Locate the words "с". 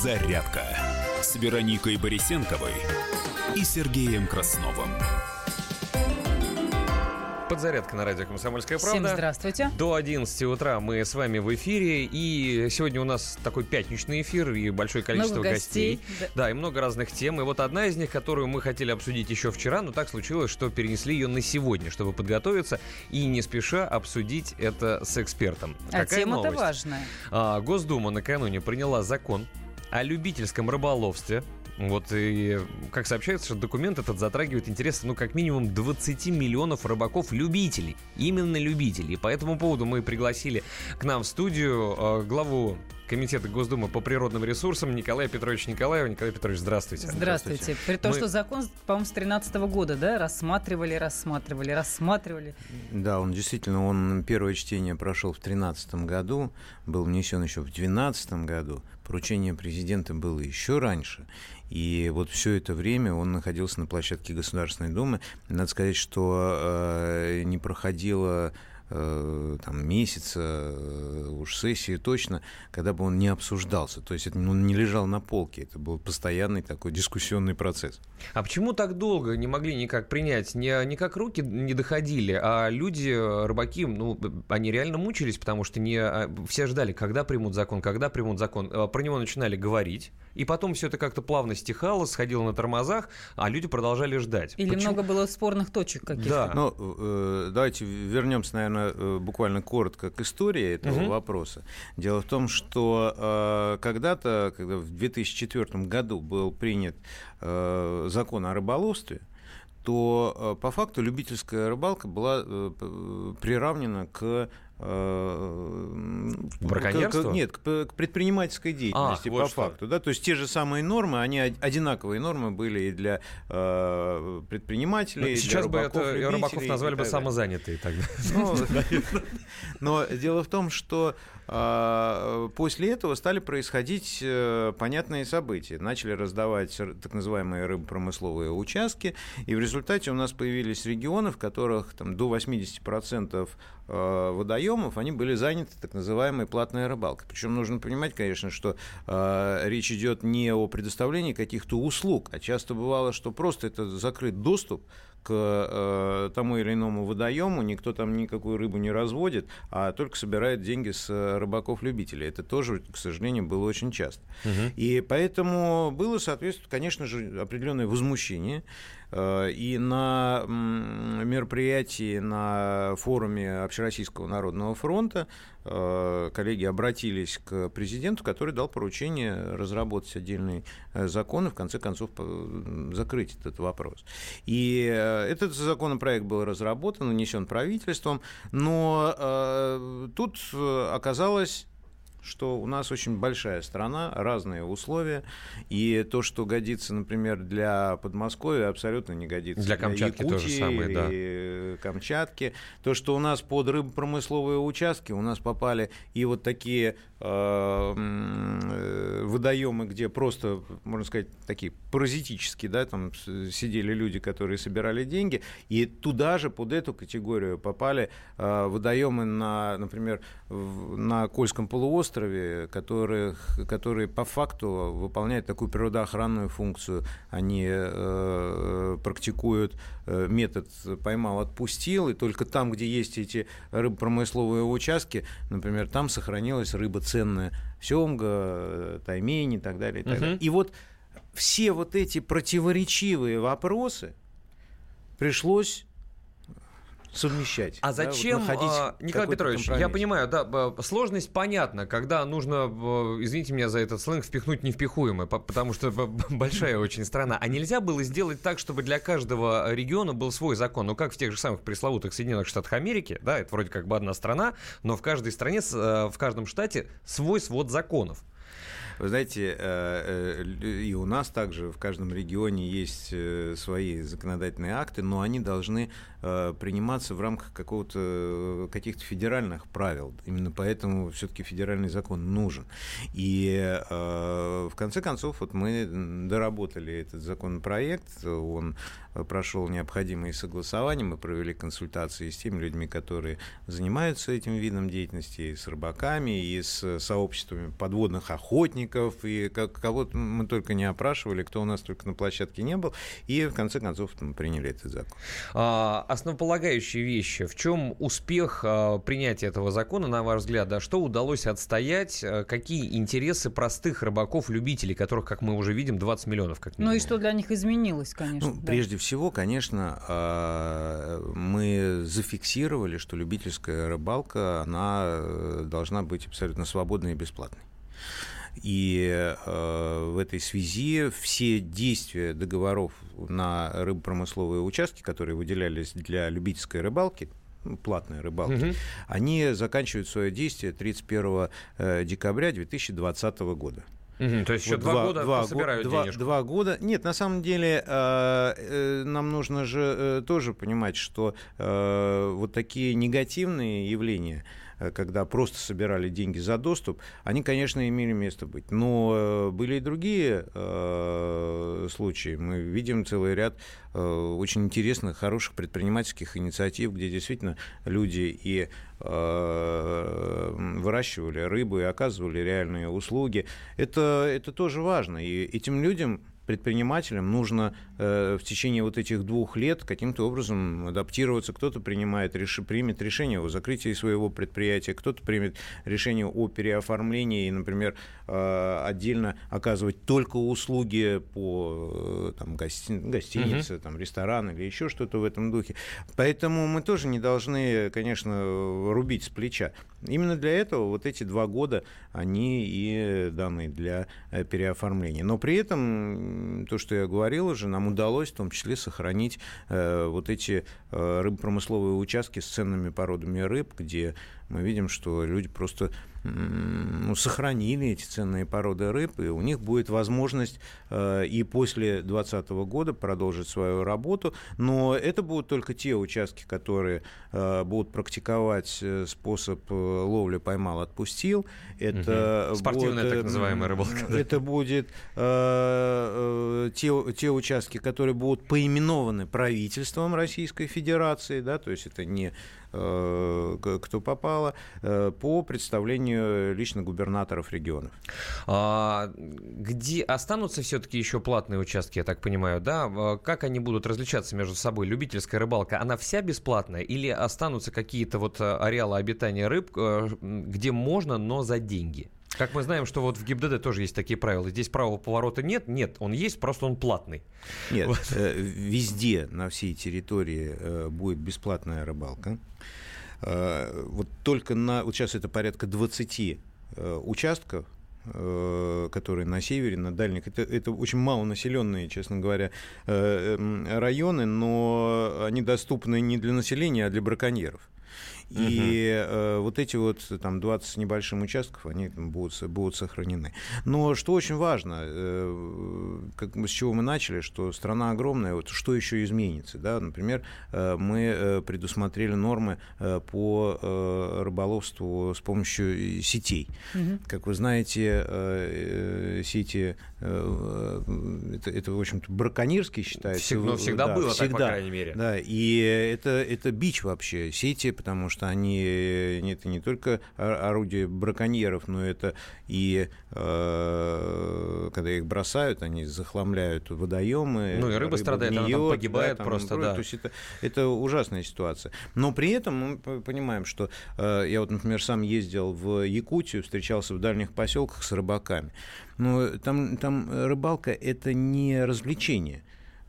1.20-1.34, 11.04-11.16, 25.04-25.18, 49.06-49.10, 160.90-161.10, 292.30-292.36, 295.54-295.68, 296.60-296.98, 399.24-399.28, 412.40-412.46, 490.68-490.76, 496.36-496.50, 505.14-505.20, 537.84-537.92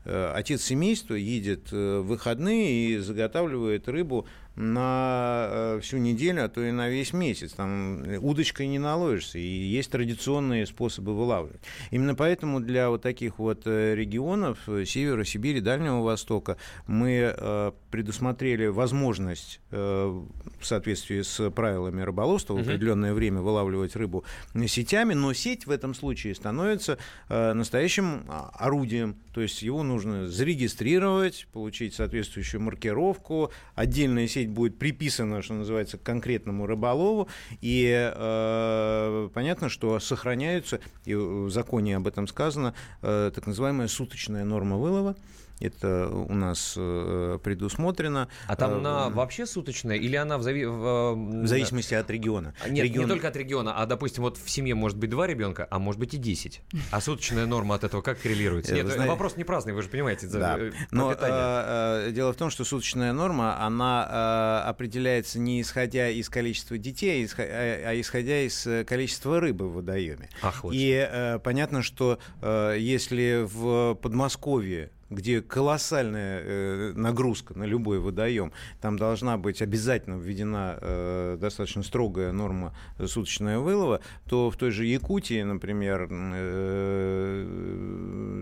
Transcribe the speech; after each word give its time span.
Э, 0.04 0.32
отец 0.34 0.62
семейства 0.62 1.14
едет 1.14 1.70
в 1.70 2.00
выходные 2.00 2.72
и 2.72 2.98
заготавливает 2.98 3.88
рыбу 3.88 4.26
на 4.56 5.46
э, 5.50 5.80
всю 5.82 5.98
неделю, 5.98 6.44
а 6.44 6.48
то 6.48 6.62
и 6.62 6.70
на 6.70 6.88
весь 6.88 7.12
месяц. 7.12 7.52
Там 7.52 8.02
удочкой 8.20 8.66
не 8.66 8.78
наловишься, 8.78 9.38
и 9.38 9.42
есть 9.42 9.90
традиционные 9.90 10.66
способы 10.66 11.14
вылавливать. 11.16 11.60
Именно 11.90 12.14
поэтому 12.14 12.60
для 12.60 12.90
вот 12.90 13.02
таких 13.02 13.38
вот 13.38 13.62
э, 13.66 13.94
регионов 13.94 14.58
э, 14.68 14.84
Севера, 14.84 15.24
Сибири, 15.24 15.60
Дальнего 15.60 16.02
Востока 16.02 16.56
мы 16.86 17.72
предусмотрели 17.90 18.66
возможность 18.66 19.60
в 19.70 20.24
соответствии 20.62 21.22
с 21.22 21.50
правилами 21.50 22.02
рыболовства 22.02 22.54
в 22.54 22.60
определенное 22.60 23.14
время 23.14 23.40
вылавливать 23.40 23.96
рыбу 23.96 24.24
сетями, 24.66 25.14
но 25.14 25.32
сеть 25.32 25.66
в 25.66 25.70
этом 25.70 25.94
случае 25.94 26.34
становится 26.34 26.98
настоящим 27.28 28.24
а, 28.28 28.50
орудием, 28.54 29.16
то 29.32 29.40
есть 29.40 29.62
его 29.62 29.82
нужно 29.82 30.28
зарегистрировать, 30.28 31.46
получить 31.52 31.94
соответствующую 31.94 32.60
маркировку, 32.60 33.52
отдельная 33.74 34.26
сеть 34.26 34.49
будет 34.50 34.78
приписана, 34.78 35.42
что 35.42 35.54
называется, 35.54 35.98
к 35.98 36.02
конкретному 36.02 36.66
рыболову, 36.66 37.28
и 37.60 38.12
э, 38.14 39.28
понятно, 39.32 39.68
что 39.68 39.98
сохраняются, 40.00 40.80
и 41.04 41.14
в 41.14 41.50
законе 41.50 41.96
об 41.96 42.06
этом 42.06 42.26
сказано, 42.26 42.74
э, 43.02 43.30
так 43.34 43.46
называемая 43.46 43.88
суточная 43.88 44.44
норма 44.44 44.76
вылова, 44.76 45.16
Это 45.60 46.08
у 46.08 46.34
нас 46.34 46.74
э, 46.76 47.38
предусмотрено. 47.42 48.28
А 48.46 48.56
там 48.56 48.74
она 48.74 49.10
вообще 49.10 49.46
суточная 49.46 49.96
или 49.96 50.16
она 50.16 50.38
в, 50.38 50.42
зави... 50.42 50.64
в 50.64 51.46
зависимости 51.46 51.94
от 51.94 52.10
региона? 52.10 52.54
Нет, 52.68 52.84
Регион... 52.84 53.04
не 53.04 53.08
только 53.08 53.28
от 53.28 53.36
региона, 53.36 53.74
а, 53.76 53.86
допустим, 53.86 54.22
вот 54.22 54.38
в 54.38 54.48
семье 54.48 54.74
может 54.74 54.96
быть 54.96 55.10
два 55.10 55.26
ребенка, 55.26 55.68
а 55.70 55.78
может 55.78 56.00
быть 56.00 56.14
и 56.14 56.16
10. 56.16 56.62
А 56.90 57.00
суточная 57.00 57.46
норма 57.46 57.74
от 57.74 57.84
этого 57.84 58.00
как 58.00 58.20
коррелируется? 58.20 58.74
Нет, 58.74 58.86
знаете... 58.86 59.08
вопрос 59.08 59.36
не 59.36 59.44
праздный, 59.44 59.74
вы 59.74 59.82
же 59.82 59.88
понимаете. 59.88 60.26
Да. 60.28 60.58
Но 60.90 61.14
э, 61.18 62.10
дело 62.12 62.32
в 62.32 62.36
том, 62.36 62.50
что 62.50 62.64
суточная 62.64 63.12
норма, 63.12 63.60
она 63.62 64.62
э, 64.64 64.68
определяется 64.68 65.38
не 65.38 65.60
исходя 65.60 66.08
из 66.08 66.28
количества 66.28 66.78
детей, 66.78 67.28
а, 67.36 67.42
а 67.42 68.00
исходя 68.00 68.40
из 68.40 68.66
количества 68.86 69.40
рыбы 69.40 69.68
в 69.68 69.74
водоеме. 69.74 70.28
Ах, 70.42 70.64
вот. 70.64 70.72
И 70.74 70.90
э, 70.90 71.38
понятно, 71.38 71.82
что 71.82 72.18
э, 72.40 72.76
если 72.78 73.44
в 73.44 73.94
Подмосковье 73.96 74.90
где 75.10 75.42
колоссальная 75.42 76.40
э, 76.42 76.92
нагрузка 76.94 77.58
на 77.58 77.64
любой 77.64 77.98
водоем, 77.98 78.52
там 78.80 78.96
должна 78.96 79.36
быть 79.36 79.60
обязательно 79.60 80.14
введена 80.14 80.78
э, 80.80 81.36
достаточно 81.40 81.82
строгая 81.82 82.30
норма 82.32 82.74
суточного 83.04 83.60
вылова, 83.60 84.00
то 84.28 84.50
в 84.50 84.56
той 84.56 84.70
же 84.70 84.86
Якутии, 84.86 85.42
например, 85.42 86.08
э, 86.10 87.50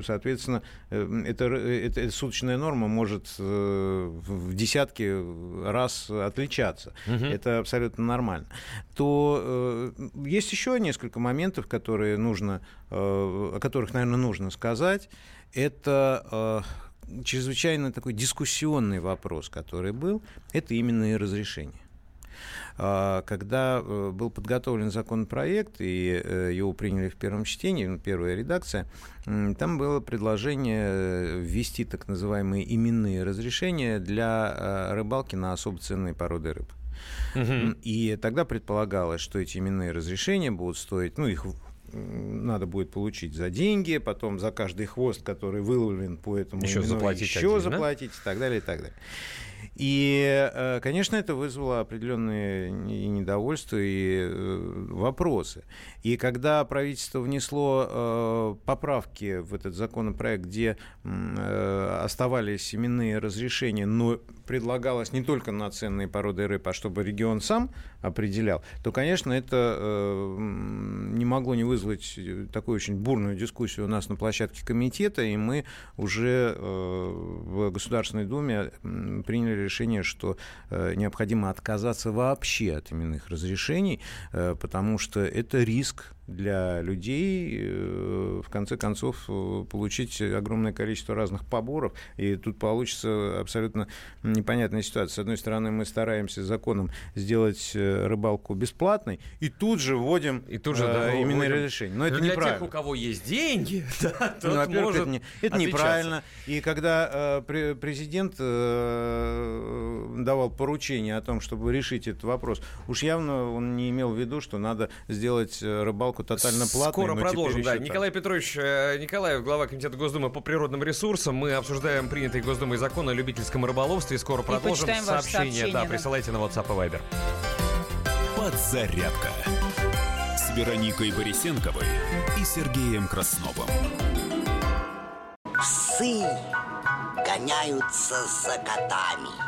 соответственно, 0.05 0.63
э, 0.91 1.25
это, 1.27 1.47
это, 1.47 2.01
эта 2.01 2.13
суточная 2.13 2.59
норма 2.59 2.87
может 2.87 3.35
э, 3.39 4.07
в 4.27 4.55
десятки 4.55 5.65
раз 5.65 6.11
отличаться. 6.11 6.93
Угу. 7.07 7.25
Это 7.25 7.59
абсолютно 7.61 8.05
нормально. 8.05 8.47
То 8.95 9.41
э, 9.43 9.91
есть 10.27 10.53
еще 10.53 10.79
несколько 10.79 11.19
моментов, 11.19 11.67
которые 11.67 12.19
нужно, 12.19 12.61
э, 12.91 12.95
о 12.95 13.59
которых, 13.59 13.95
наверное, 13.95 14.19
нужно 14.19 14.51
сказать 14.51 15.09
это 15.55 16.65
э, 17.11 17.23
чрезвычайно 17.25 17.93
такой 17.93 18.13
дискуссионный 18.13 19.01
вопрос, 19.01 19.49
который 19.49 19.93
был, 19.93 20.23
это 20.53 20.75
именно 20.75 21.13
и 21.13 21.17
разрешение. 21.17 21.81
А, 22.81 23.23
когда 23.23 23.83
э, 23.83 24.11
был 24.15 24.31
подготовлен 24.31 24.91
законопроект, 24.91 25.81
и 25.81 26.23
э, 26.23 26.53
его 26.55 26.73
приняли 26.73 27.09
в 27.09 27.17
первом 27.17 27.45
чтении, 27.45 27.87
ну, 27.87 27.99
первая 27.99 28.37
редакция, 28.37 28.87
там 29.25 29.79
было 29.79 30.01
предложение 30.01 30.89
э, 30.89 31.41
ввести 31.41 31.85
так 31.85 32.07
называемые 32.07 32.73
именные 32.75 33.25
разрешения 33.25 33.99
для 33.99 34.95
рыбалки 34.95 35.35
на 35.35 35.53
особо 35.53 35.79
ценные 35.79 36.15
породы 36.15 36.55
рыб. 36.55 36.73
Угу. 37.35 37.79
И 37.83 38.17
тогда 38.17 38.45
предполагалось, 38.45 39.21
что 39.21 39.39
эти 39.39 39.59
именные 39.59 39.93
разрешения 39.93 40.51
будут 40.51 40.79
стоить, 40.79 41.19
ну, 41.19 41.27
их 41.27 41.47
надо 41.93 42.67
будет 42.67 42.91
получить 42.91 43.35
за 43.35 43.51
деньги, 43.51 43.99
потом 43.99 44.39
за 44.39 44.51
каждый 44.51 44.87
хвост, 44.87 45.23
который 45.23 45.63
выловлен 45.63 46.17
по 46.17 46.37
этому 46.37 46.63
еще 46.63 46.81
именно, 46.81 46.89
заплатить, 46.89 47.23
еще 47.23 47.39
отдельно. 47.39 47.61
заплатить 47.61 48.11
и 48.11 48.25
так 48.25 48.39
далее, 48.39 48.59
и 48.59 48.63
так 48.63 48.79
далее. 48.79 48.97
И, 49.75 50.51
э, 50.53 50.81
конечно, 50.81 51.17
это 51.17 51.35
вызвало 51.35 51.81
определенные 51.81 52.71
недовольство, 53.29 53.77
и 53.79 54.21
э, 54.21 54.87
вопросы. 54.91 55.65
И 56.03 56.17
когда 56.17 56.65
правительство 56.65 57.21
внесло 57.21 57.87
э, 57.89 58.55
поправки 58.65 59.39
в 59.39 59.55
этот 59.55 59.75
законопроект, 59.75 60.45
где 60.45 60.77
оставались 61.05 62.63
семенные 62.63 63.19
разрешения, 63.19 63.87
но 63.87 64.19
предлагалось 64.47 65.13
не 65.13 65.23
только 65.23 65.53
на 65.53 65.71
ценные 65.71 66.09
породы 66.09 66.47
рыб, 66.47 66.67
а 66.69 66.73
чтобы 66.73 67.03
регион 67.03 67.41
сам 67.41 67.71
определял, 68.01 68.63
то, 68.83 68.93
конечно, 68.93 69.33
это 69.33 70.37
не 70.39 71.25
могло 71.25 71.55
не 71.55 71.65
вызвать 71.65 72.19
такую 72.53 72.77
очень 72.77 72.97
бурную 72.97 73.37
дискуссию 73.37 73.87
у 73.87 73.89
нас 73.89 74.09
на 74.09 74.17
площадке 74.17 74.65
комитета, 74.65 75.23
и 75.23 75.37
мы 75.37 75.65
уже 75.97 76.57
в 76.59 77.71
Государственной 77.71 78.25
Думе 78.25 78.71
приняли 79.27 79.63
решение, 79.63 80.03
что 80.03 80.37
э, 80.71 80.95
необходимо 80.95 81.51
отказаться 81.51 82.13
вообще 82.13 82.77
от 82.77 82.93
именных 82.93 83.18
разрешений, 83.29 84.01
э, 84.33 84.55
потому 84.61 84.99
что 84.99 85.21
это 85.21 85.63
риск 85.63 86.15
для 86.29 86.83
людей, 86.83 87.59
э, 87.59 88.43
в 88.45 88.49
конце 88.51 88.77
концов, 88.77 89.25
э, 89.29 89.65
получить 89.69 90.21
огромное 90.21 90.73
количество 90.73 91.15
разных 91.15 91.45
поборов, 91.45 91.95
и 92.17 92.37
тут 92.37 92.59
получится 92.59 93.41
абсолютно 93.41 93.89
непонятная 94.23 94.83
ситуация. 94.83 95.15
С 95.15 95.19
одной 95.19 95.39
стороны, 95.39 95.71
мы 95.71 95.87
стараемся 95.87 96.45
законом 96.45 96.91
сделать 97.15 97.73
э, 97.75 98.07
рыбалку 98.07 98.55
бесплатной, 98.55 99.21
и 99.41 99.49
тут 99.49 99.81
же 99.81 99.97
вводим 99.97 100.45
и 100.49 100.59
тут 100.59 100.77
же, 100.77 100.85
да, 100.85 101.15
именно 101.15 101.39
вводим. 101.39 101.53
разрешение. 101.55 101.97
Но, 101.97 102.05
Но 102.05 102.09
это 102.09 102.19
для 102.19 102.33
неправильно. 102.33 102.59
тех, 102.59 102.69
у 102.69 102.71
кого 102.71 102.95
есть 102.95 103.27
деньги, 103.27 103.85
да, 104.03 104.37
ну, 104.43 104.57
во-первых, 104.57 104.97
это, 104.97 105.09
не, 105.09 105.23
это 105.41 105.57
неправильно. 105.57 106.23
И 106.47 106.61
когда 106.61 107.41
э, 107.49 107.75
президент 107.75 108.35
э, 108.39 110.15
давал 110.19 110.51
поручение 110.51 111.17
о 111.17 111.23
том, 111.23 111.41
чтобы 111.41 111.73
решить 111.73 112.07
этот 112.07 112.25
вопрос, 112.25 112.61
уж 112.87 113.03
явно 113.03 113.51
он 113.51 113.77
не 113.77 113.89
имел 113.89 114.11
в 114.11 114.19
виду, 114.19 114.43
что 114.43 114.59
надо 114.59 114.91
сделать 115.09 115.63
рыбалку 115.63 116.18
доставку 116.23 116.23
тотально 116.23 116.67
платной. 116.67 116.93
Скоро 116.93 117.15
продолжим, 117.15 117.63
да. 117.63 117.79
Николай 117.79 118.11
Петрович 118.11 118.57
э, 118.57 118.99
Николаев, 118.99 119.43
глава 119.43 119.67
Комитета 119.67 119.97
Госдумы 119.97 120.31
по 120.31 120.41
природным 120.41 120.83
ресурсам. 120.83 121.37
Мы 121.37 121.53
обсуждаем 121.53 122.09
принятый 122.09 122.41
Госдумой 122.41 122.79
закон 122.79 123.09
о 123.09 123.13
любительском 123.13 123.65
рыболовстве. 123.65 124.19
Скоро 124.19 124.43
продолжим. 124.43 124.89
Сообщение, 125.03 125.73
да, 125.73 125.83
да, 125.83 125.89
присылайте 125.89 126.33
на 126.33 126.39
WhatsApp 126.39 126.67
и 126.67 126.89
Viber. 126.89 127.01
Подзарядка 128.37 129.29
с 130.37 130.57
Вероникой 130.57 131.13
Борисенковой 131.13 131.87
и 132.41 132.45
Сергеем 132.45 133.09
Красновым. 133.09 133.69
Псы 135.59 136.25
гоняются 137.27 138.15
за 138.27 138.59
котами. 138.59 139.48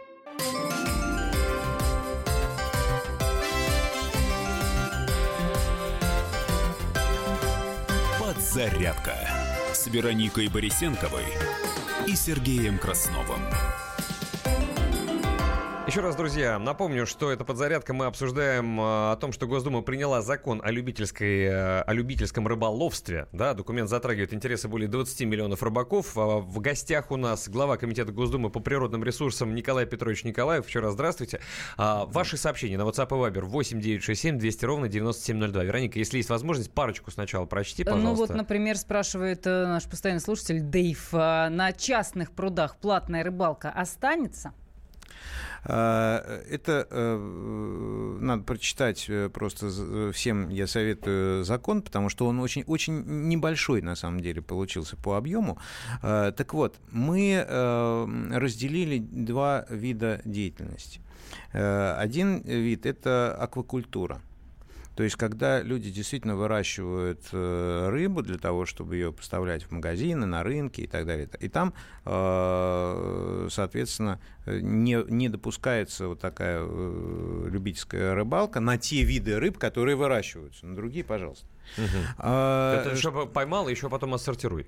Подзарядка 8.51 9.15
с 9.73 9.87
Вероникой 9.87 10.49
Борисенковой 10.49 11.23
и 12.05 12.17
Сергеем 12.17 12.79
Красновым. 12.79 13.39
Еще 15.91 15.99
раз, 15.99 16.15
друзья, 16.15 16.57
напомню, 16.57 17.05
что 17.05 17.33
это 17.33 17.43
подзарядка. 17.43 17.93
Мы 17.93 18.05
обсуждаем 18.05 18.79
э, 18.79 19.11
о 19.11 19.17
том, 19.17 19.33
что 19.33 19.45
Госдума 19.45 19.81
приняла 19.81 20.21
закон 20.21 20.61
о, 20.63 20.71
любительской, 20.71 21.41
э, 21.43 21.81
о 21.81 21.93
любительском 21.93 22.47
рыболовстве. 22.47 23.27
Да, 23.33 23.53
документ 23.53 23.89
затрагивает 23.89 24.33
интересы 24.33 24.69
более 24.69 24.87
20 24.87 25.19
миллионов 25.27 25.61
рыбаков. 25.63 26.17
А 26.17 26.37
в 26.37 26.61
гостях 26.61 27.11
у 27.11 27.17
нас 27.17 27.49
глава 27.49 27.75
Комитета 27.75 28.13
Госдумы 28.13 28.49
по 28.49 28.61
природным 28.61 29.03
ресурсам 29.03 29.53
Николай 29.53 29.85
Петрович 29.85 30.23
Николаев. 30.23 30.65
Еще 30.65 30.79
раз 30.79 30.93
здравствуйте. 30.93 31.41
А, 31.75 32.05
ваши 32.05 32.37
сообщения 32.37 32.77
на 32.77 32.83
WhatsApp 32.83 33.07
и 33.09 33.29
Viber 33.29 33.41
8 33.41 33.81
967 33.81 34.39
200 34.39 34.63
ровно 34.63 34.87
9702. 34.87 35.63
Вероника, 35.65 35.99
если 35.99 36.15
есть 36.19 36.29
возможность, 36.29 36.71
парочку 36.71 37.11
сначала 37.11 37.45
прочти, 37.45 37.83
пожалуйста. 37.83 38.07
Ну 38.07 38.15
вот, 38.15 38.29
например, 38.29 38.77
спрашивает 38.77 39.45
э, 39.45 39.65
наш 39.65 39.83
постоянный 39.89 40.21
слушатель 40.21 40.61
Дейв. 40.61 41.11
На 41.11 41.73
частных 41.73 42.31
прудах 42.31 42.77
платная 42.77 43.25
рыбалка 43.25 43.69
останется? 43.69 44.53
А, 45.63 46.41
это 46.49 46.87
э, 46.89 48.17
надо 48.19 48.43
прочитать 48.43 49.05
э, 49.07 49.29
просто 49.29 50.11
всем 50.11 50.49
я 50.49 50.65
советую 50.65 51.43
закон, 51.43 51.81
потому 51.81 52.09
что 52.09 52.25
он 52.25 52.39
очень, 52.39 52.63
очень 52.63 53.03
небольшой 53.29 53.81
на 53.81 53.95
самом 53.95 54.21
деле 54.21 54.41
получился 54.41 54.97
по 54.97 55.17
объему. 55.17 55.59
А, 56.01 56.31
так 56.31 56.53
вот, 56.53 56.79
мы 56.91 57.45
э, 57.47 58.29
разделили 58.33 58.97
два 58.97 59.65
вида 59.69 60.21
деятельности. 60.25 61.01
Один 61.53 62.41
вид– 62.41 62.85
это 62.85 63.35
аквакультура– 63.35 64.21
то 64.95 65.03
есть, 65.03 65.15
когда 65.15 65.61
люди 65.61 65.89
действительно 65.89 66.35
выращивают 66.35 67.21
э, 67.31 67.89
рыбу 67.89 68.21
для 68.21 68.37
того, 68.37 68.65
чтобы 68.65 68.95
ее 68.95 69.13
поставлять 69.13 69.63
в 69.63 69.71
магазины, 69.71 70.25
на 70.25 70.43
рынки 70.43 70.81
и 70.81 70.87
так 70.87 71.05
далее, 71.05 71.29
и 71.39 71.47
там, 71.47 71.73
э, 72.05 73.47
соответственно, 73.49 74.19
не, 74.45 75.01
не 75.09 75.29
допускается 75.29 76.09
вот 76.09 76.19
такая 76.19 76.59
э, 76.61 77.47
любительская 77.49 78.13
рыбалка 78.15 78.59
на 78.59 78.77
те 78.77 79.03
виды 79.03 79.39
рыб, 79.39 79.57
которые 79.57 79.95
выращиваются. 79.95 80.65
На 80.65 80.75
другие, 80.75 81.05
пожалуйста. 81.05 81.47
Угу. 81.77 81.87
А, 82.17 82.81
Это 82.81 82.97
чтобы 82.97 83.27
поймал, 83.27 83.69
еще 83.69 83.89
потом 83.89 84.13
отсортируй. 84.13 84.67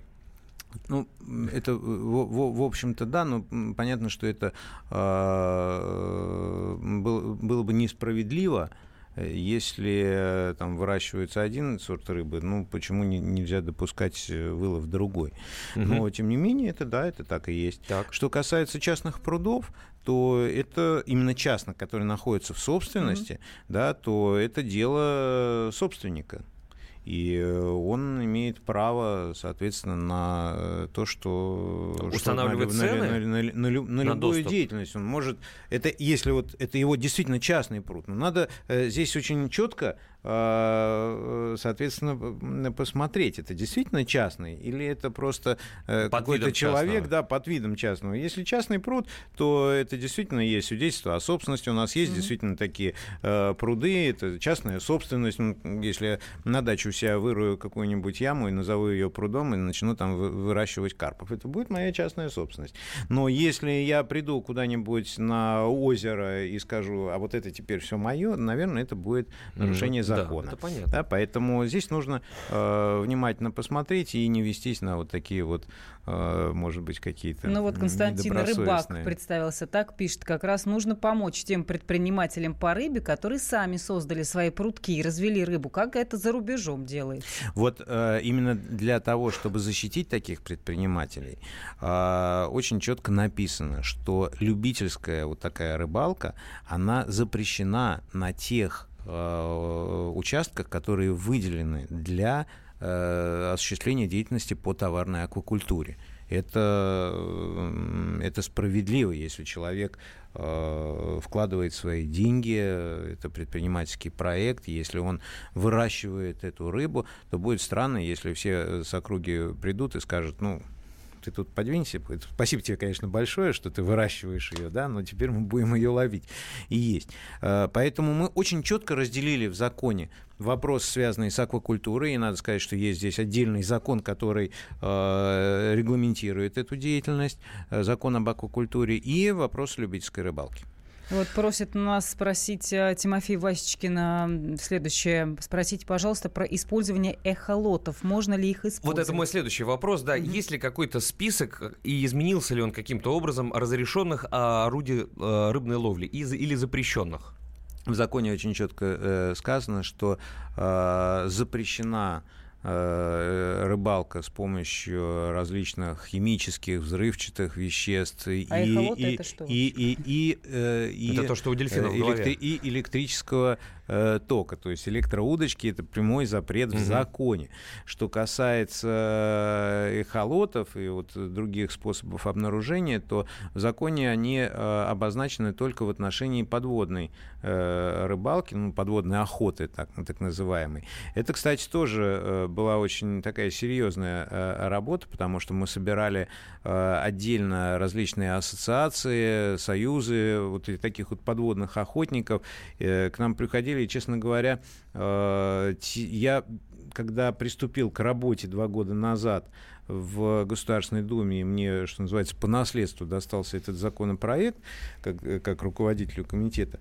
Ну, 0.88 1.08
это, 1.52 1.74
в, 1.76 1.78
в, 1.78 2.58
в 2.58 2.62
общем-то, 2.64 3.06
да, 3.06 3.26
но 3.26 3.46
понятно, 3.76 4.10
что 4.10 4.26
это 4.26 4.54
э, 4.90 6.78
было, 6.80 7.34
было 7.36 7.64
бы 7.64 7.74
несправедливо 7.74 8.72
Э, 8.72 8.93
Если 9.16 10.04
э, 10.06 10.56
там 10.58 10.76
выращивается 10.76 11.42
один 11.42 11.80
сорт 11.80 12.10
рыбы, 12.10 12.42
ну 12.42 12.66
почему 12.66 13.04
не- 13.04 13.20
нельзя 13.20 13.62
допускать 13.62 14.26
э, 14.30 14.50
вылов 14.50 14.88
другой? 14.90 15.34
Но 15.76 16.10
тем 16.10 16.30
не 16.30 16.36
менее, 16.36 16.70
это 16.70 16.86
да, 16.86 17.08
это 17.08 17.24
так 17.24 17.50
и 17.50 17.54
есть. 17.54 17.82
Так. 17.88 18.12
Что 18.12 18.30
касается 18.30 18.80
частных 18.80 19.22
прудов, 19.22 19.72
то 20.04 20.46
это 20.46 21.04
именно 21.06 21.36
частных, 21.36 21.78
которые 21.78 22.08
находятся 22.08 22.54
в 22.54 22.60
собственности, 22.60 23.40
да, 23.70 23.94
то 23.94 24.36
это 24.38 24.64
дело 24.64 25.70
собственника. 25.72 26.44
И 27.06 27.36
э, 27.36 27.62
он 27.62 28.24
имеет 28.24 28.62
право, 28.62 29.34
соответственно, 29.36 29.96
на 29.96 30.54
э, 30.56 30.88
то, 30.94 31.06
что... 31.06 31.94
что 31.98 32.08
Устанавливать 32.08 32.74
на, 32.74 32.84
лю- 32.84 32.96
на 32.96 33.08
цены 33.08 33.52
на 33.52 33.60
на 33.60 33.68
лю- 33.68 33.84
на 33.84 34.04
на 34.04 34.10
любую 34.14 34.34
доступ? 34.36 34.50
деятельность. 34.52 34.96
Он 34.96 35.04
может... 35.06 35.38
Это 35.70 35.92
если 35.98 36.32
вот 36.32 36.56
это 36.60 36.78
его 36.78 36.96
действительно 36.96 37.40
частный 37.42 37.82
пруд. 37.82 38.08
Но 38.08 38.16
надо 38.16 38.48
э, 38.68 38.88
здесь 38.90 39.16
очень 39.18 39.50
четко, 39.50 39.98
соответственно, 41.58 42.12
м, 42.12 42.74
посмотреть, 42.74 43.40
это 43.40 43.54
действительно 43.54 44.06
частный 44.06 44.56
или 44.56 44.86
это 44.86 45.12
просто 45.12 45.58
э, 45.88 46.10
Под 46.10 46.22
какой-то 46.22 46.52
человек, 46.52 47.04
частного. 47.04 47.10
да, 47.10 47.24
под 47.24 47.48
видом 47.48 47.76
частного. 47.76 48.14
Если 48.14 48.44
частный 48.44 48.80
пруд, 48.80 49.08
то 49.36 49.70
это 49.72 49.98
действительно 49.98 50.40
есть 50.40 50.68
свидетельство 50.68 51.16
о 51.16 51.20
собственности. 51.20 51.70
У 51.70 51.74
нас 51.74 51.96
есть 51.96 52.14
действительно 52.14 52.56
такие 52.58 52.94
э, 53.22 53.54
пруды, 53.58 54.10
это 54.10 54.40
частная 54.40 54.80
собственность. 54.80 55.40
Ну, 55.40 55.56
Если 55.82 56.06
я 56.08 56.20
на 56.44 56.62
дачу 56.62 56.90
у 56.90 56.92
себя 56.92 57.20
вырую 57.20 57.58
какую-нибудь 57.58 58.22
яму 58.22 58.48
и 58.50 58.52
назову 58.52 58.90
ее 58.90 59.10
прудом 59.10 59.54
и 59.54 59.58
начну 59.58 59.96
там 59.96 60.16
вы- 60.16 60.30
выращивать 60.30 60.94
карпов, 60.96 61.32
это 61.32 61.48
будет 61.48 61.70
моя 61.70 61.92
частная 61.92 62.30
собственность. 62.30 62.76
Но 63.10 63.28
если 63.28 63.72
я 63.72 64.04
приду 64.04 64.42
куда-нибудь 64.42 65.18
на 65.18 65.68
озеро 65.68 66.46
и 66.46 66.58
скажу, 66.60 67.08
а 67.10 67.18
вот 67.18 67.34
это 67.34 67.52
теперь 67.52 67.80
все 67.80 67.98
мое, 67.98 68.36
наверное, 68.36 68.84
это 68.84 68.96
будет 68.96 69.30
нарушение 69.56 70.04
да, 70.04 70.13
закона. 70.16 70.48
это 70.48 70.58
понятно. 70.58 70.92
Да, 70.92 71.04
поэтому 71.04 71.66
здесь 71.66 71.90
нужно 71.90 72.22
э, 72.50 73.02
внимательно 73.04 73.52
посмотреть 73.52 74.16
и 74.16 74.28
не 74.28 74.42
вестись 74.42 74.82
на 74.82 74.98
вот 74.98 75.10
такие 75.10 75.44
вот, 75.44 75.66
э, 76.06 76.52
может 76.54 76.84
быть, 76.84 77.00
какие-то 77.00 77.48
Ну 77.48 77.62
вот 77.62 77.78
Константин 77.78 78.38
Рыбак 78.38 78.88
представился 79.04 79.68
так, 79.68 79.96
пишет, 79.96 80.26
как 80.26 80.44
раз 80.44 80.66
нужно 80.66 80.96
помочь 80.96 81.44
тем 81.44 81.64
предпринимателям 81.64 82.54
по 82.54 82.74
рыбе, 82.74 83.02
которые 83.02 83.40
сами 83.40 83.78
создали 83.78 84.24
свои 84.24 84.50
прутки 84.50 84.92
и 84.92 85.02
развели 85.02 85.44
рыбу. 85.44 85.70
Как 85.70 85.96
это 85.96 86.18
за 86.18 86.32
рубежом 86.32 86.86
делается? 86.86 87.28
Вот 87.56 87.82
э, 87.86 88.20
именно 88.24 88.56
для 88.56 89.00
того, 89.00 89.32
чтобы 89.32 89.60
защитить 89.60 90.10
таких 90.10 90.42
предпринимателей, 90.42 91.40
э, 91.82 92.46
очень 92.50 92.80
четко 92.80 93.12
написано, 93.12 93.84
что 93.84 94.32
любительская 94.40 95.26
вот 95.26 95.40
такая 95.40 95.78
рыбалка, 95.78 96.36
она 96.68 97.06
запрещена 97.08 98.04
на 98.14 98.34
тех 98.34 98.90
участках, 99.06 100.70
которые 100.70 101.12
выделены 101.12 101.88
для 101.90 102.48
э, 102.80 103.52
осуществления 103.54 104.08
деятельности 104.08 104.54
по 104.54 104.74
товарной 104.74 105.24
аквакультуре. 105.24 105.98
Это, 106.30 107.12
м, 107.14 108.20
это 108.22 108.42
справедливо, 108.42 109.12
если 109.12 109.44
человек 109.44 110.00
э, 110.34 111.20
вкладывает 111.22 111.74
свои 111.74 112.06
деньги, 112.06 112.58
э, 112.60 113.14
это 113.14 113.30
предпринимательский 113.30 114.10
проект, 114.10 114.68
если 114.68 114.98
он 114.98 115.22
выращивает 115.54 116.44
эту 116.44 116.72
рыбу, 116.72 117.06
то 117.30 117.38
будет 117.38 117.62
странно, 117.62 117.98
если 117.98 118.34
все 118.34 118.50
э, 118.52 118.84
с 118.84 118.94
округи 118.94 119.54
придут 119.62 119.96
и 119.96 120.00
скажут, 120.00 120.42
ну, 120.42 120.64
ты 121.24 121.32
тут 121.32 121.50
подвинься. 121.50 122.02
Спасибо 122.34 122.62
тебе, 122.62 122.78
конечно, 122.78 123.08
большое, 123.08 123.54
что 123.54 123.70
ты 123.70 123.82
выращиваешь 123.82 124.52
ее, 124.52 124.70
да, 124.70 124.88
но 124.88 125.04
теперь 125.04 125.32
мы 125.32 125.42
будем 125.42 125.76
ее 125.76 125.90
ловить 125.90 126.26
и 126.70 126.78
есть. 126.78 127.10
Э, 127.42 127.68
Поэтому 127.74 128.14
мы 128.14 128.28
очень 128.28 128.64
четко 128.64 128.96
разделили 128.96 129.48
в 129.48 129.56
законе 129.56 130.10
вопрос, 130.38 130.86
связанный 130.86 131.32
с 131.32 131.40
аквакультурой, 131.40 132.14
и 132.14 132.18
надо 132.18 132.38
сказать, 132.38 132.62
что 132.62 132.76
есть 132.76 133.00
здесь 133.00 133.20
отдельный 133.20 133.64
закон, 133.64 134.02
который 134.02 134.52
э, 134.82 135.74
регламентирует 135.76 136.58
эту 136.58 136.76
деятельность, 136.76 137.40
э, 137.70 137.84
закон 137.84 138.16
об 138.16 138.30
аквакультуре, 138.30 138.98
и 138.98 139.32
вопрос 139.32 139.78
любительской 139.78 140.24
рыбалки. 140.24 140.66
Вот 141.10 141.28
просит 141.30 141.76
нас 141.76 142.10
спросить 142.12 142.72
э, 142.72 142.96
Тимофей 142.98 143.38
Васечкина 143.38 144.58
следующее. 144.60 145.36
Спросите, 145.40 145.86
пожалуйста, 145.86 146.30
про 146.30 146.46
использование 146.46 147.20
эхолотов. 147.24 148.04
Можно 148.04 148.36
ли 148.36 148.50
их 148.50 148.66
использовать? 148.66 148.98
Вот 148.98 149.00
это 149.00 149.14
мой 149.14 149.28
следующий 149.28 149.64
вопрос, 149.64 150.02
да. 150.02 150.16
Есть 150.16 150.52
ли 150.52 150.58
какой-то 150.58 151.00
список 151.00 151.78
и 151.84 152.06
изменился 152.06 152.56
ли 152.56 152.62
он 152.62 152.72
каким-то 152.72 153.16
образом 153.16 153.52
разрешенных 153.54 154.26
а, 154.32 154.66
орудий 154.66 155.02
э, 155.02 155.52
рыбной 155.52 155.76
ловли 155.76 156.06
или 156.06 156.56
запрещенных? 156.56 157.36
В 157.86 157.96
законе 157.96 158.32
очень 158.32 158.54
четко 158.54 158.86
э, 158.86 159.34
сказано, 159.36 159.84
что 159.84 160.18
э, 160.56 161.26
запрещена 161.28 162.24
э, 162.26 162.43
рыбалка 162.64 164.22
с 164.22 164.30
помощью 164.30 165.32
различных 165.32 166.06
химических 166.06 166.80
взрывчатых 166.80 167.58
веществ 167.58 168.28
и 168.28 168.48
А 168.50 168.62
и, 168.62 169.14
это 169.14 169.24
что 169.24 169.46
и, 169.46 169.68
и, 169.68 169.98
и, 170.06 170.40
э, 170.44 170.90
и, 170.90 171.12
Это 171.14 171.28
то, 171.28 171.36
что 171.36 171.50
у 171.50 171.56
дельфинов 171.56 171.92
в 171.92 171.96
э, 171.96 172.00
голове. 172.00 172.32
и 172.32 172.60
электрического 172.68 173.58
э, 173.88 174.20
тока, 174.28 174.56
то 174.56 174.70
есть 174.70 174.88
электроудочки 174.88 175.68
это 175.68 175.84
прямой 175.84 176.26
запрет 176.26 176.74
в 176.74 176.80
законе. 176.80 177.50
Что 177.86 178.10
касается 178.10 179.90
эхолотов 179.92 180.76
и 180.76 180.88
вот 180.90 181.12
других 181.16 181.72
способов 181.72 182.28
обнаружения, 182.28 183.00
то 183.00 183.26
в 183.54 183.60
законе 183.60 184.10
они 184.10 184.40
э, 184.40 184.86
обозначены 184.90 185.54
только 185.54 185.84
в 185.84 185.90
отношении 185.90 186.44
подводной 186.44 187.12
э, 187.42 188.06
рыбалки, 188.08 188.54
ну, 188.56 188.74
подводной 188.74 189.20
охоты, 189.20 189.68
так, 189.68 189.90
так 190.06 190.20
называемой. 190.20 190.88
Это, 191.16 191.34
кстати, 191.34 191.68
тоже 191.70 192.20
э, 192.22 192.48
была 192.48 192.78
очень 192.78 193.22
такая 193.22 193.50
серьезная 193.50 194.28
э, 194.30 194.68
работа, 194.68 195.08
потому 195.08 195.40
что 195.40 195.54
мы 195.54 195.68
собирали 195.68 196.28
э, 196.64 197.02
отдельно 197.04 197.78
различные 197.80 198.36
ассоциации, 198.36 199.58
союзы 199.58 200.40
вот 200.40 200.70
таких 200.82 201.10
вот 201.12 201.22
подводных 201.22 201.78
охотников. 201.78 202.42
Э, 202.80 203.10
К 203.10 203.20
нам 203.20 203.36
приходили, 203.36 203.73
и, 203.82 203.88
честно 203.88 204.18
говоря, 204.18 204.62
э, 204.94 205.76
я 205.96 206.44
когда 206.94 207.32
приступил 207.32 207.90
к 207.90 208.00
работе 208.00 208.48
два 208.48 208.68
года 208.68 208.94
назад 208.94 209.50
в 209.88 210.46
Государственной 210.46 211.02
Думе, 211.02 211.44
мне, 211.44 211.86
что 211.88 212.04
называется, 212.04 212.36
по 212.36 212.48
наследству 212.48 213.06
достался 213.06 213.58
этот 213.58 213.76
законопроект, 213.76 214.58
как, 215.02 215.22
э, 215.24 215.40
как 215.40 215.62
руководителю 215.62 216.24
комитета, 216.24 216.80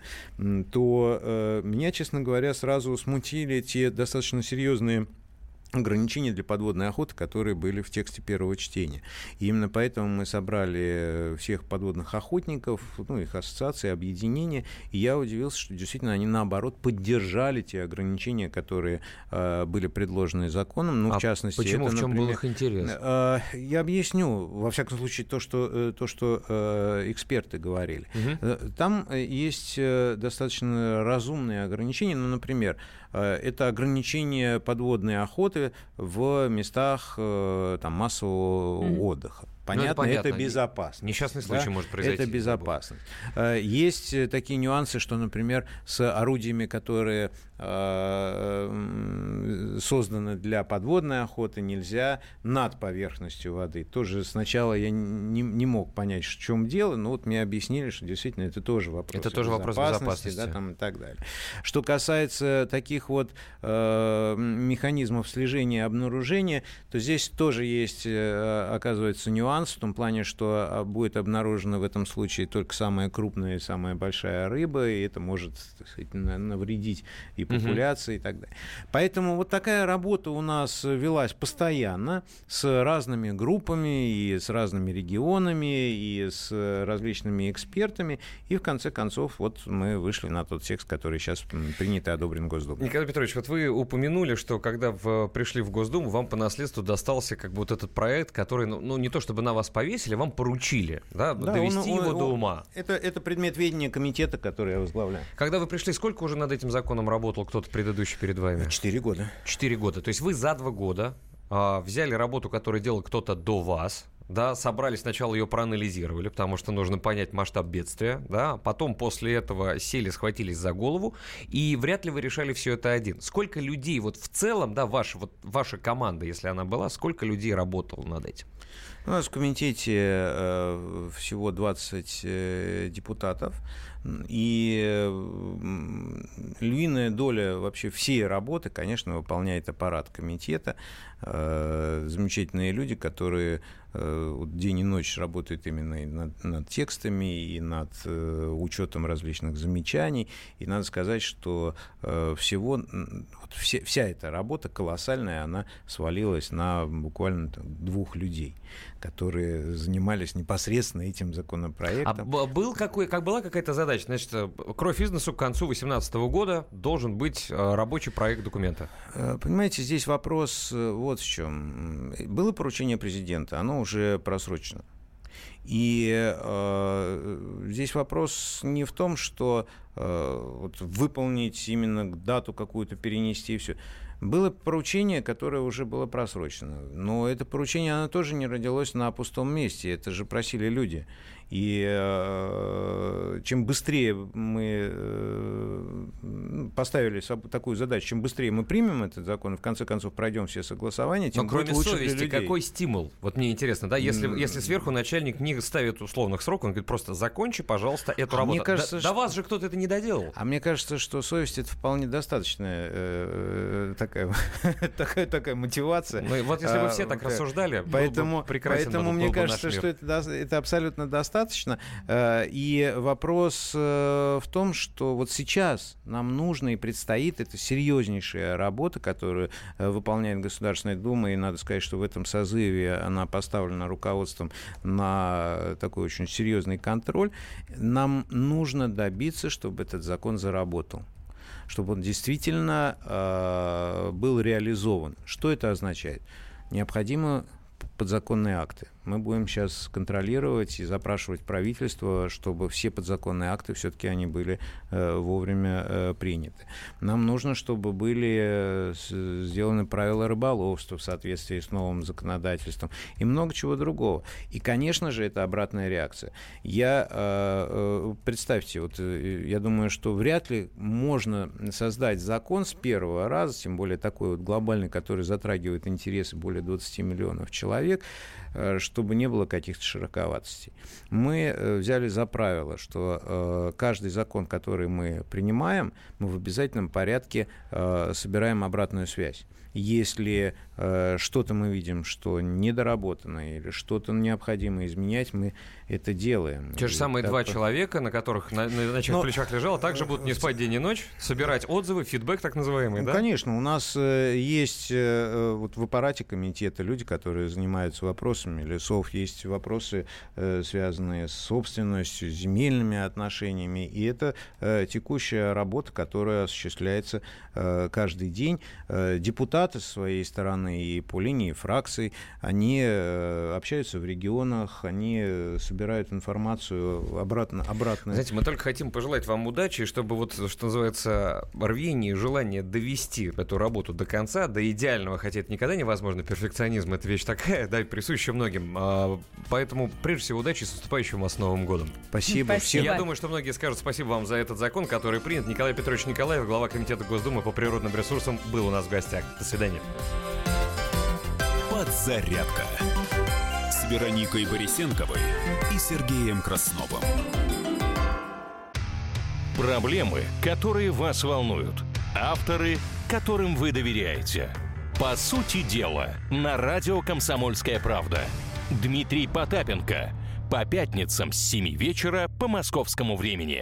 то 0.70 1.18
э, 1.20 1.62
меня, 1.64 1.90
честно 1.90 2.20
говоря, 2.20 2.54
сразу 2.54 2.96
смутили 2.96 3.60
те 3.60 3.90
достаточно 3.90 4.42
серьезные 4.42 5.06
ограничения 5.72 6.32
для 6.32 6.44
подводной 6.44 6.88
охоты, 6.88 7.14
которые 7.14 7.54
были 7.54 7.80
в 7.80 7.90
тексте 7.90 8.22
первого 8.22 8.56
чтения. 8.56 9.02
И 9.38 9.46
именно 9.48 9.68
поэтому 9.68 10.08
мы 10.08 10.26
собрали 10.26 11.34
всех 11.38 11.64
подводных 11.64 12.14
охотников, 12.14 12.82
ну, 13.08 13.18
их 13.18 13.34
ассоциации, 13.34 13.88
объединения, 13.90 14.64
и 14.90 14.98
я 14.98 15.18
удивился, 15.18 15.58
что 15.58 15.74
действительно 15.74 16.12
они, 16.12 16.26
наоборот, 16.26 16.76
поддержали 16.76 17.62
те 17.62 17.82
ограничения, 17.82 18.48
которые 18.50 19.00
э, 19.30 19.64
были 19.64 19.86
предложены 19.86 20.50
законом, 20.50 21.02
ну, 21.02 21.12
А 21.12 21.18
в 21.18 21.22
частности... 21.22 21.56
Почему? 21.56 21.86
это, 21.86 21.96
в 21.96 21.98
чем 21.98 22.10
был 22.14 22.26
например, 22.26 22.34
их 22.34 22.44
интерес? 22.44 22.90
Э, 23.00 23.38
Я 23.54 23.80
объясню, 23.80 24.46
во 24.46 24.70
всяком 24.70 24.98
случае, 24.98 25.26
то, 25.26 25.40
что, 25.40 25.70
э, 25.72 25.92
то, 25.96 26.06
что 26.06 26.42
э, 26.48 27.10
эксперты 27.10 27.58
говорили. 27.58 28.06
Э, 28.14 28.58
Там 28.76 29.06
э, 29.08 29.24
есть 29.24 29.74
э, 29.78 30.16
достаточно 30.18 31.02
разумные 31.04 31.64
ограничения. 31.64 32.14
Ну, 32.16 32.28
например, 32.28 32.76
э, 32.76 33.01
это 33.18 33.68
ограничение 33.68 34.60
подводной 34.60 35.18
охоты 35.22 35.72
в 35.96 36.48
местах 36.48 37.14
э, 37.18 37.78
там, 37.80 37.92
массового 37.92 38.82
Мгм. 38.82 39.00
отдыха. 39.00 39.46
Ну, 39.64 39.74
это 39.74 39.94
Понятно, 39.94 40.02
это, 40.02 40.22
понятно. 40.22 40.38
безопасно. 40.42 41.06
Несчастный 41.06 41.40
Да, 41.42 41.46
случай 41.46 41.70
может 41.70 41.88
произойти. 41.88 42.20
Это 42.24 42.32
безопасно. 42.32 42.96
Э, 43.36 43.60
Есть 43.60 44.12
э, 44.12 44.26
такие 44.26 44.56
нюансы, 44.58 44.98
что, 44.98 45.16
например, 45.16 45.66
с 45.86 46.00
орудиями, 46.10 46.66
которые 46.66 47.30
э, 47.58 49.78
созданы 49.80 50.34
для 50.34 50.64
подводной 50.64 51.22
охоты, 51.22 51.60
нельзя 51.60 52.20
над 52.42 52.80
поверхностью 52.80 53.54
воды. 53.54 53.84
Тоже 53.84 54.24
сначала 54.24 54.74
я 54.74 54.90
не, 54.90 55.42
не 55.42 55.66
мог 55.66 55.94
понять, 55.94 56.24
в 56.24 56.38
чем 56.40 56.66
дело, 56.66 56.96
но 56.96 57.10
вот 57.10 57.24
мне 57.26 57.40
объяснили, 57.40 57.90
что 57.90 58.04
действительно 58.04 58.44
это 58.44 58.60
тоже 58.60 58.90
вопрос 58.90 59.20
Это 59.20 59.30
тоже 59.30 59.50
вопрос 59.50 59.76
безопасности. 59.76 60.36
да, 60.36 60.48
там, 60.48 60.72
и 60.72 60.74
так 60.74 60.98
далее. 60.98 61.22
Что 61.62 61.84
касается 61.84 62.66
таких 62.68 63.08
вот 63.08 63.30
э, 63.62 64.34
механизмов 64.36 65.28
слежения 65.28 65.78
и 65.78 65.82
обнаружения, 65.82 66.64
то 66.90 66.98
здесь 66.98 67.28
тоже 67.28 67.64
есть, 67.64 68.08
оказывается, 68.08 69.30
нюансы 69.30 69.51
нюанс 69.52 69.72
в 69.72 69.78
том 69.78 69.94
плане, 69.94 70.24
что 70.24 70.68
а, 70.70 70.84
будет 70.84 71.16
обнаружена 71.16 71.78
в 71.78 71.82
этом 71.82 72.06
случае 72.06 72.46
только 72.46 72.74
самая 72.74 73.10
крупная 73.10 73.56
и 73.56 73.58
самая 73.58 73.94
большая 73.94 74.48
рыба, 74.48 74.88
и 74.88 75.02
это 75.02 75.20
может 75.20 75.52
так 75.78 75.88
сказать, 75.88 76.14
навредить 76.14 77.04
и 77.36 77.44
популяции 77.44 78.16
угу. 78.16 78.20
и 78.20 78.22
так 78.22 78.40
далее. 78.40 78.56
Поэтому 78.92 79.36
вот 79.36 79.50
такая 79.50 79.86
работа 79.86 80.30
у 80.30 80.40
нас 80.40 80.84
велась 80.84 81.32
постоянно 81.32 82.22
с 82.46 82.64
разными 82.82 83.30
группами 83.30 84.10
и 84.10 84.38
с 84.38 84.48
разными 84.48 84.90
регионами 84.90 85.92
и 85.92 86.28
с 86.30 86.50
различными 86.86 87.50
экспертами, 87.50 88.18
и 88.48 88.56
в 88.56 88.62
конце 88.62 88.90
концов 88.90 89.34
вот 89.38 89.66
мы 89.66 89.98
вышли 89.98 90.28
на 90.28 90.44
тот 90.44 90.62
текст, 90.62 90.88
который 90.88 91.18
сейчас 91.18 91.44
принят 91.78 92.08
и 92.08 92.10
одобрен 92.10 92.48
Госдумой. 92.48 92.84
Николай 92.84 93.06
Петрович, 93.06 93.34
вот 93.34 93.48
вы 93.48 93.68
упомянули, 93.68 94.34
что 94.34 94.58
когда 94.58 94.92
в, 94.92 95.28
пришли 95.28 95.62
в 95.62 95.70
Госдуму, 95.70 96.10
вам 96.10 96.26
по 96.26 96.36
наследству 96.36 96.82
достался 96.82 97.36
как 97.36 97.52
бы 97.52 97.58
вот 97.58 97.70
этот 97.70 97.92
проект, 97.92 98.32
который, 98.32 98.66
ну, 98.66 98.80
ну 98.80 98.96
не 98.96 99.08
то 99.08 99.20
чтобы 99.20 99.41
на 99.42 99.52
вас 99.52 99.70
повесили, 99.70 100.14
вам 100.14 100.30
поручили, 100.30 101.02
да, 101.10 101.34
да 101.34 101.52
довести 101.52 101.90
он, 101.90 101.98
его 101.98 102.10
он, 102.10 102.18
до 102.18 102.24
ума. 102.24 102.64
Это, 102.74 102.94
это 102.94 103.20
предмет 103.20 103.56
ведения 103.56 103.90
комитета, 103.90 104.38
который 104.38 104.74
я 104.74 104.78
возглавляю. 104.80 105.24
Когда 105.36 105.58
вы 105.58 105.66
пришли, 105.66 105.92
сколько 105.92 106.22
уже 106.22 106.36
над 106.36 106.52
этим 106.52 106.70
законом 106.70 107.08
работал 107.08 107.44
кто-то 107.44 107.68
предыдущий 107.70 108.18
перед 108.18 108.38
вами? 108.38 108.68
Четыре 108.68 109.00
года. 109.00 109.30
Четыре 109.44 109.76
года. 109.76 110.00
То 110.00 110.08
есть 110.08 110.20
вы 110.20 110.34
за 110.34 110.54
два 110.54 110.70
года 110.70 111.14
а, 111.50 111.80
взяли 111.80 112.14
работу, 112.14 112.48
которую 112.48 112.80
делал 112.80 113.02
кто-то 113.02 113.34
до 113.34 113.60
вас, 113.60 114.06
да, 114.28 114.54
собрались 114.54 115.00
сначала 115.00 115.34
ее 115.34 115.46
проанализировали, 115.46 116.28
потому 116.28 116.56
что 116.56 116.72
нужно 116.72 116.98
понять 116.98 117.32
масштаб 117.32 117.66
бедствия, 117.66 118.22
да, 118.28 118.56
потом 118.56 118.94
после 118.94 119.34
этого 119.34 119.78
сели, 119.78 120.10
схватились 120.10 120.56
за 120.56 120.72
голову, 120.72 121.14
и 121.48 121.76
вряд 121.76 122.04
ли 122.04 122.10
вы 122.10 122.20
решали 122.20 122.52
все 122.52 122.72
это 122.74 122.90
один. 122.90 123.20
Сколько 123.20 123.60
людей 123.60 124.00
вот 124.00 124.16
в 124.16 124.28
целом, 124.28 124.74
да, 124.74 124.86
ваша, 124.86 125.18
вот, 125.18 125.32
ваша 125.42 125.76
команда, 125.76 126.26
если 126.26 126.48
она 126.48 126.64
была, 126.64 126.88
сколько 126.88 127.26
людей 127.26 127.54
работало 127.54 128.06
над 128.06 128.26
этим? 128.26 128.46
У 129.04 129.10
нас 129.10 129.26
в 129.26 129.30
комитете 129.30 129.96
э, 129.96 131.10
всего 131.16 131.50
20 131.50 132.20
э, 132.22 132.88
депутатов. 132.88 133.54
И 134.28 135.08
львиная 136.60 137.10
доля 137.10 137.56
вообще 137.56 137.90
всей 137.90 138.26
работы, 138.26 138.68
конечно, 138.68 139.16
выполняет 139.16 139.68
аппарат 139.68 140.08
комитета. 140.10 140.76
Э, 141.24 142.04
замечательные 142.08 142.72
люди, 142.72 142.96
которые 142.96 143.60
э, 143.94 144.42
день 144.46 144.80
и 144.80 144.82
ночь 144.82 145.16
работают 145.18 145.66
именно 145.68 146.04
над, 146.04 146.42
над 146.44 146.68
текстами 146.68 147.44
и 147.44 147.60
над 147.60 147.90
э, 148.04 148.46
учетом 148.48 149.06
различных 149.06 149.56
замечаний. 149.56 150.28
И 150.58 150.66
надо 150.66 150.84
сказать, 150.84 151.22
что 151.22 151.76
всего, 152.00 152.72
вот 152.72 153.52
все, 153.52 153.84
вся 153.84 154.02
эта 154.02 154.30
работа 154.30 154.68
колоссальная, 154.68 155.44
она 155.44 155.66
свалилась 155.86 156.50
на 156.50 156.86
буквально 156.86 157.52
двух 157.56 158.16
людей, 158.16 158.56
которые 158.98 159.76
занимались 159.76 160.34
непосредственно 160.34 161.02
этим 161.02 161.32
законопроектом. 161.32 162.34
А 162.34 162.46
был 162.46 162.74
какой, 162.74 163.06
как 163.06 163.22
была 163.22 163.42
какая-то 163.42 163.74
задача? 163.74 164.06
Значит, 164.06 164.30
кровь 164.76 164.98
бизнесу 164.98 165.32
к 165.32 165.38
концу 165.38 165.66
2018 165.66 166.14
года 166.14 166.66
должен 166.72 167.16
быть 167.16 167.46
рабочий 167.50 168.10
проект 168.10 168.42
документа. 168.42 168.88
Понимаете, 169.40 169.82
здесь 169.82 170.06
вопрос 170.06 170.72
вот 170.72 171.11
вот 171.12 171.20
в 171.20 171.26
чем. 171.26 172.14
Было 172.26 172.52
поручение 172.52 172.96
президента, 172.96 173.60
оно 173.60 173.80
уже 173.80 174.18
просрочено. 174.18 174.84
И 175.64 176.10
э, 176.12 177.58
здесь 177.68 177.94
вопрос 177.94 178.60
не 178.62 178.84
в 178.84 178.92
том, 178.92 179.16
что 179.16 179.66
э, 179.94 180.56
вот, 180.58 180.80
выполнить 180.80 181.68
именно 181.68 182.12
дату 182.12 182.52
какую-то, 182.52 182.96
перенести 182.96 183.54
и 183.54 183.58
все. 183.58 183.76
Было 184.20 184.50
поручение, 184.50 185.22
которое 185.22 185.60
уже 185.62 185.84
было 185.84 186.06
просрочено. 186.06 186.80
Но 186.92 187.28
это 187.28 187.44
поручение, 187.44 187.94
оно 187.94 188.08
тоже 188.08 188.34
не 188.34 188.46
родилось 188.46 188.94
на 188.94 189.10
пустом 189.12 189.52
месте. 189.52 189.92
Это 189.92 190.10
же 190.10 190.24
просили 190.24 190.68
люди. 190.68 191.06
И 191.52 191.84
э, 191.86 193.40
чем 193.44 193.66
быстрее 193.66 194.14
мы 194.14 194.88
э, 194.90 196.68
поставили 196.74 197.20
такую 197.50 197.76
задачу, 197.76 198.06
чем 198.06 198.22
быстрее 198.22 198.50
мы 198.50 198.64
примем 198.64 199.02
этот 199.02 199.26
закон, 199.26 199.52
и 199.52 199.56
в 199.58 199.60
конце 199.60 199.84
концов 199.84 200.14
пройдем 200.14 200.46
все 200.46 200.62
согласования, 200.62 201.30
тем 201.30 201.44
Но 201.44 201.50
кроме 201.50 201.74
лучше 201.74 201.90
совести, 201.90 202.16
для 202.16 202.24
людей. 202.24 202.40
какой 202.40 202.62
стимул? 202.62 203.12
Вот 203.20 203.36
мне 203.36 203.50
интересно, 203.50 203.90
да, 203.90 203.98
если, 203.98 204.30
mm. 204.30 204.38
если 204.38 204.60
сверху 204.60 204.90
начальник 204.90 205.40
не 205.40 205.60
ставит 205.60 206.00
условных 206.00 206.40
сроков, 206.40 206.68
он 206.68 206.70
говорит, 206.70 206.86
просто 206.86 207.12
закончи, 207.12 207.62
пожалуйста, 207.62 208.14
эту 208.16 208.34
а 208.34 208.38
работу. 208.38 208.56
Мне 208.56 208.64
кажется, 208.64 208.96
до, 208.96 209.00
что... 209.02 209.08
до 209.10 209.14
вас 209.14 209.34
же 209.34 209.42
кто-то 209.42 209.66
это 209.66 209.76
не 209.76 209.86
доделал. 209.86 210.32
А 210.34 210.46
мне 210.46 210.58
кажется, 210.58 210.96
что 210.96 211.20
совесть 211.20 211.58
это 211.58 211.68
вполне 211.68 212.06
достаточная 212.06 212.88
э, 212.90 213.94
такая, 213.98 214.34
такая, 214.96 215.26
такая 215.26 215.54
мотивация. 215.54 216.22
Ну, 216.22 216.42
вот 216.44 216.62
если 216.62 216.78
бы 216.78 216.88
все 216.88 217.04
так 217.04 217.22
а, 217.22 217.26
рассуждали, 217.26 217.84
поэтому, 217.92 218.42
поэтому 218.48 219.12
мне 219.12 219.30
кажется, 219.30 219.70
что 219.70 219.86
это, 219.86 220.30
это 220.30 220.56
абсолютно 220.56 221.06
достаточно 221.06 221.41
достаточно. 221.42 221.78
Э, 222.06 222.46
и 222.48 222.92
вопрос 222.96 223.72
э, 223.74 224.40
в 224.42 224.48
том, 224.48 224.74
что 224.74 225.14
вот 225.16 225.30
сейчас 225.30 225.96
нам 226.04 226.36
нужно 226.36 226.72
и 226.72 226.76
предстоит 226.76 227.40
это 227.40 227.56
серьезнейшая 227.56 228.56
работа, 228.56 229.00
которую 229.00 229.50
э, 229.78 229.88
выполняет 229.88 230.40
Государственная 230.40 230.96
Дума, 230.96 231.32
и 231.32 231.36
надо 231.36 231.58
сказать, 231.58 231.82
что 231.82 231.98
в 231.98 232.02
этом 232.02 232.24
созыве 232.24 232.94
она 232.94 233.26
поставлена 233.26 233.88
руководством 233.88 234.50
на 234.82 235.76
такой 235.80 236.04
очень 236.04 236.28
серьезный 236.28 236.78
контроль. 236.78 237.30
Нам 237.76 238.26
нужно 238.30 238.90
добиться, 238.90 239.50
чтобы 239.50 239.82
этот 239.82 240.02
закон 240.02 240.38
заработал 240.38 241.02
чтобы 241.68 241.94
он 241.94 242.02
действительно 242.02 242.98
э, 243.02 244.10
был 244.12 244.40
реализован. 244.40 245.16
Что 245.24 245.50
это 245.50 245.70
означает? 245.70 246.20
Необходимо 246.70 247.46
подзаконные 247.96 248.56
акты. 248.56 248.88
Мы 249.04 249.18
будем 249.18 249.48
сейчас 249.48 249.88
контролировать 249.92 250.78
и 250.78 250.84
запрашивать 250.84 251.40
правительство, 251.40 252.28
чтобы 252.28 252.68
все 252.68 252.90
подзаконные 252.90 253.50
акты 253.50 253.74
все-таки 253.74 254.06
они 254.06 254.26
были 254.26 254.60
э, 254.90 255.16
вовремя 255.16 255.84
э, 255.88 256.14
приняты. 256.18 256.66
Нам 257.00 257.26
нужно, 257.26 257.54
чтобы 257.54 257.92
были 257.92 258.38
э, 258.40 258.94
сделаны 259.44 259.86
правила 259.86 260.28
рыболовства 260.28 260.98
в 260.98 261.02
соответствии 261.02 261.58
с 261.58 261.72
новым 261.72 262.04
законодательством 262.04 262.90
и 263.18 263.24
много 263.24 263.52
чего 263.54 263.74
другого. 263.74 264.22
И, 264.50 264.60
конечно 264.60 265.10
же, 265.10 265.24
это 265.24 265.42
обратная 265.42 265.88
реакция. 265.88 266.32
Я 266.62 267.08
э, 267.10 267.66
э 267.70 268.14
представьте, 268.24 268.80
вот 268.80 268.94
э, 268.98 269.44
я 269.46 269.58
думаю, 269.58 269.90
что 269.90 270.14
вряд 270.14 270.50
ли 270.50 270.70
можно 270.76 271.50
создать 271.70 272.20
закон 272.20 272.64
с 272.64 272.74
первого 272.74 273.28
раза, 273.28 273.58
тем 273.58 273.76
более 273.76 273.98
такой 273.98 274.30
вот 274.30 274.40
глобальный, 274.40 274.88
который 274.88 275.24
затрагивает 275.24 275.86
интересы 275.86 276.36
более 276.36 276.62
20 276.62 276.98
миллионов 277.00 277.50
человек, 277.50 278.04
чтобы 278.78 279.14
не 279.14 279.28
было 279.28 279.46
каких-то 279.46 279.82
широковатостей. 279.82 280.72
Мы 281.10 281.44
э, 281.44 281.76
взяли 281.78 282.08
за 282.08 282.26
правило, 282.26 282.76
что 282.76 283.20
э, 283.22 283.72
каждый 283.76 284.10
закон, 284.10 284.46
который 284.46 284.88
мы 284.88 285.24
принимаем, 285.30 285.92
мы 286.18 286.28
в 286.28 286.36
обязательном 286.36 286.88
порядке 286.88 287.48
собираем 287.70 288.64
обратную 288.64 289.06
связь. 289.06 289.46
Если 289.74 290.54
э, 290.76 291.16
что-то 291.18 291.54
мы 291.54 291.72
видим, 291.72 292.04
что 292.04 292.40
недоработано 292.40 293.56
или 293.56 293.70
что-то 293.70 294.12
необходимо 294.12 294.86
изменять, 294.86 295.32
мы 295.32 295.54
это 295.88 296.12
делаем. 296.12 296.74
Те 296.74 296.88
же 296.88 296.96
самые 296.96 297.22
два 297.22 297.44
человека, 297.44 298.00
на 298.00 298.10
которых 298.10 298.52
на, 298.52 298.68
на, 298.68 299.02
чьих 299.02 299.14
Но... 299.14 299.22
плечах 299.22 299.50
лежало, 299.50 299.78
также 299.78 300.04
будут 300.04 300.24
не 300.24 300.34
спать 300.34 300.56
день 300.56 300.74
и 300.74 300.78
ночь, 300.78 301.06
собирать 301.18 301.64
отзывы, 301.68 302.04
фидбэк 302.04 302.40
так 302.40 302.54
называемый, 302.54 303.00
ну, 303.00 303.06
да? 303.06 303.12
Конечно, 303.12 303.56
у 303.56 303.60
нас 303.60 303.94
э, 303.96 304.36
есть 304.36 304.90
э, 304.90 304.96
э, 304.96 305.52
вот 305.52 305.76
в 305.76 305.82
аппарате 305.82 306.24
комитета 306.24 306.82
люди, 306.82 307.04
которые 307.04 307.48
занимаются 307.48 308.04
вопросами 308.04 308.62
лесов, 308.62 309.10
есть 309.10 309.44
вопросы, 309.44 310.06
э, 310.36 310.62
связанные 310.64 311.28
с 311.28 311.32
собственностью, 311.32 312.30
земельными 312.30 312.98
отношениями, 312.98 313.86
и 313.86 314.04
это 314.04 314.34
э, 314.60 314.86
текущая 314.88 315.52
работа, 315.52 315.92
которая 315.92 316.44
осуществляется 316.44 317.22
э, 317.54 317.88
каждый 317.90 318.30
день. 318.30 318.60
Э, 318.88 319.18
депутаты 319.18 319.61
депутаты 319.62 319.80
со 319.80 319.92
своей 319.92 320.24
стороны 320.24 320.82
и 320.82 321.00
по 321.00 321.20
линии 321.20 321.52
фракций, 321.52 322.12
они 322.40 322.80
э, 322.82 323.54
общаются 323.56 323.98
в 323.98 324.04
регионах, 324.04 324.84
они 324.84 325.20
э, 325.22 325.58
собирают 325.60 326.12
информацию 326.12 327.18
обратно. 327.18 327.64
обратно. 327.68 328.12
Знаете, 328.12 328.34
мы 328.34 328.42
только 328.42 328.62
хотим 328.62 328.90
пожелать 328.90 329.26
вам 329.26 329.46
удачи, 329.46 329.84
чтобы 329.84 330.16
вот, 330.16 330.32
что 330.32 330.66
называется, 330.66 331.48
рвение 331.60 332.12
и 332.12 332.14
желание 332.14 332.62
довести 332.62 333.32
эту 333.36 333.58
работу 333.58 333.92
до 333.92 334.04
конца, 334.04 334.48
до 334.48 334.68
идеального, 334.70 335.18
хотя 335.18 335.40
это 335.40 335.52
никогда 335.52 335.76
невозможно, 335.76 336.22
перфекционизм— 336.22 336.92
это 336.94 337.08
вещь 337.08 337.24
такая, 337.24 337.68
да, 337.72 337.78
присущая 337.84 338.34
многим. 338.34 338.74
А, 338.76 339.20
поэтому, 339.48 339.90
прежде 340.02 340.24
всего, 340.24 340.40
удачи 340.40 340.64
с 340.64 340.72
наступающим 340.72 341.20
вас 341.20 341.38
Новым 341.38 341.66
годом. 341.66 341.88
Спасибо. 342.08 342.46
Спасибо. 342.46 342.62
Всем. 342.62 342.84
Я 342.84 342.94
думаю, 342.96 343.16
что 343.16 343.28
многие 343.28 343.52
скажут 343.52 343.78
спасибо 343.78 344.08
вам 344.08 344.26
за 344.26 344.36
этот 344.36 344.58
закон, 344.58 344.86
который 344.86 345.20
принят. 345.20 345.46
Николай 345.46 345.74
Петрович 345.74 346.06
Николаев, 346.06 346.46
глава 346.46 346.68
Комитета 346.68 347.04
Госдумы 347.04 347.42
по 347.42 347.52
природным 347.52 347.94
ресурсам, 347.94 348.38
был 348.52 348.66
у 348.66 348.70
нас 348.70 348.86
в 348.86 348.90
гостях. 348.90 349.24
До 349.38 349.44
свидания. 349.52 349.82
Подзарядка 351.70 352.62
с 353.70 353.90
Вероникой 353.90 354.46
Борисенковой 354.46 355.20
и 355.74 355.78
Сергеем 355.78 356.40
Красновым. 356.40 357.02
Проблемы, 359.54 360.22
которые 360.42 360.90
вас 360.90 361.22
волнуют. 361.22 361.84
Авторы, 362.14 362.78
которым 363.10 363.54
вы 363.54 363.72
доверяете. 363.72 364.50
По 364.98 365.16
сути 365.16 365.62
дела, 365.62 366.14
на 366.30 366.56
радио 366.56 367.02
«Комсомольская 367.02 367.78
правда». 367.78 368.22
Дмитрий 368.70 369.26
Потапенко. 369.26 370.14
По 370.50 370.64
пятницам 370.64 371.30
с 371.30 371.36
7 371.36 371.76
вечера 371.76 372.30
по 372.40 372.48
московскому 372.48 373.16
времени. 373.16 373.60